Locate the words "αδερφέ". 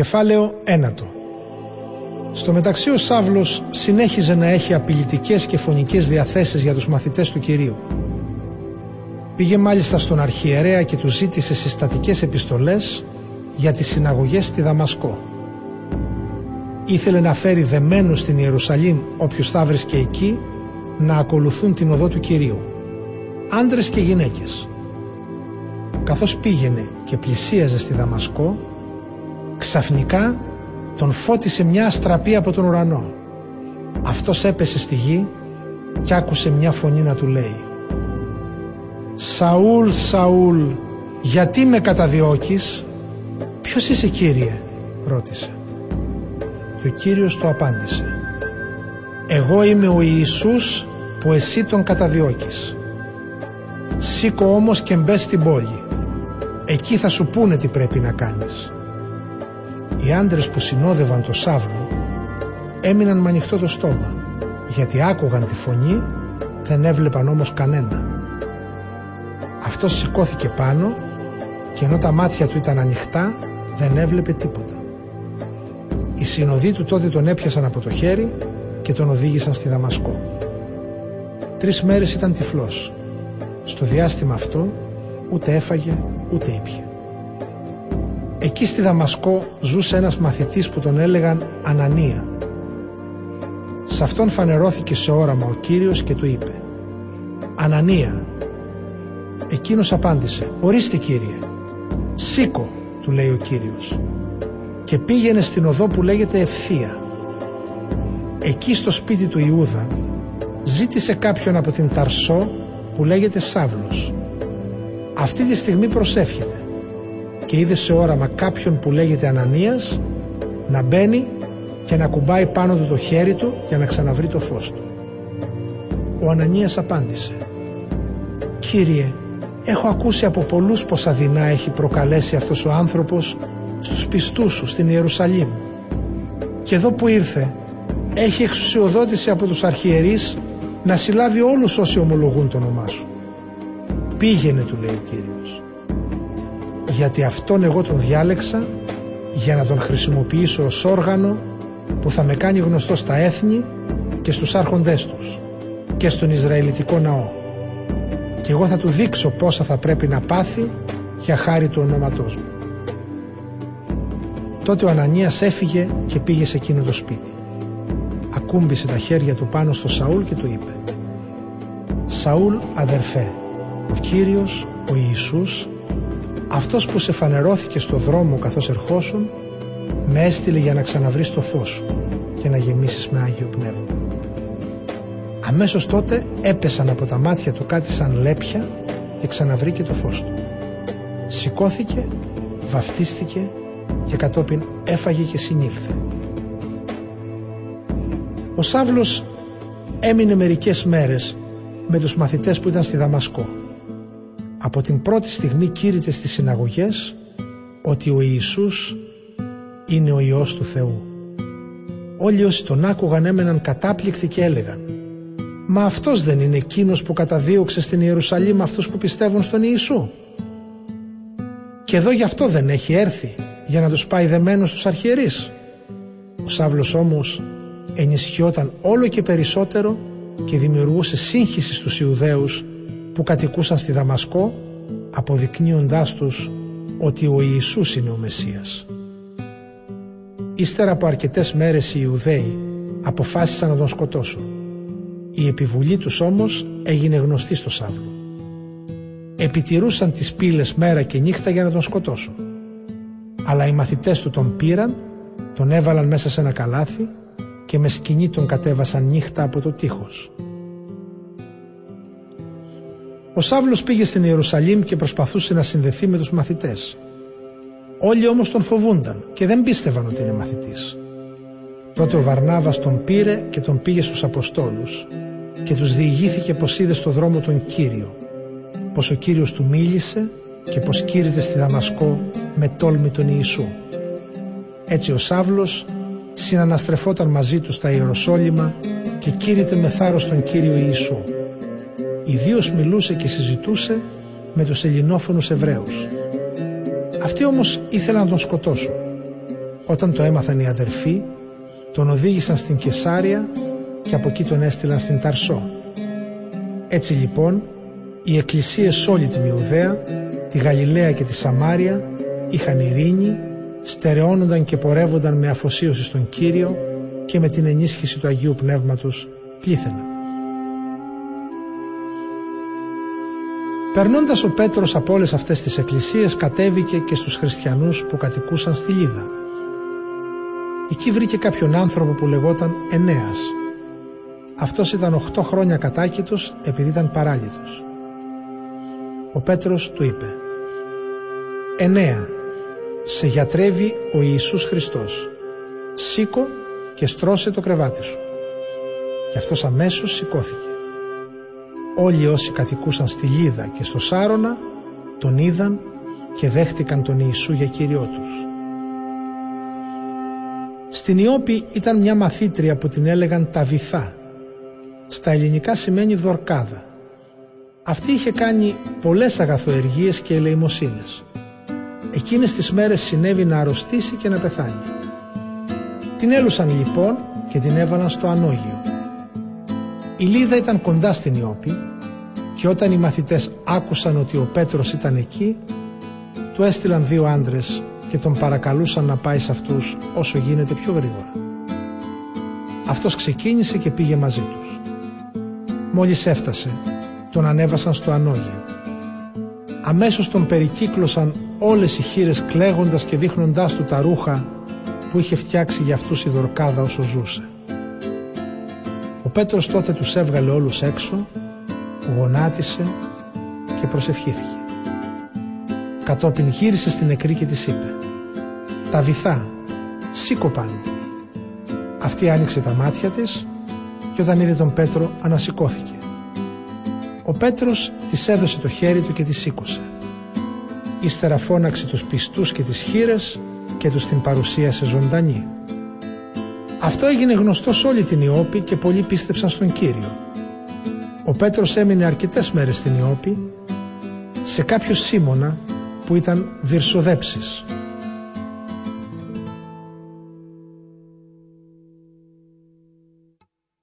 172.74-173.32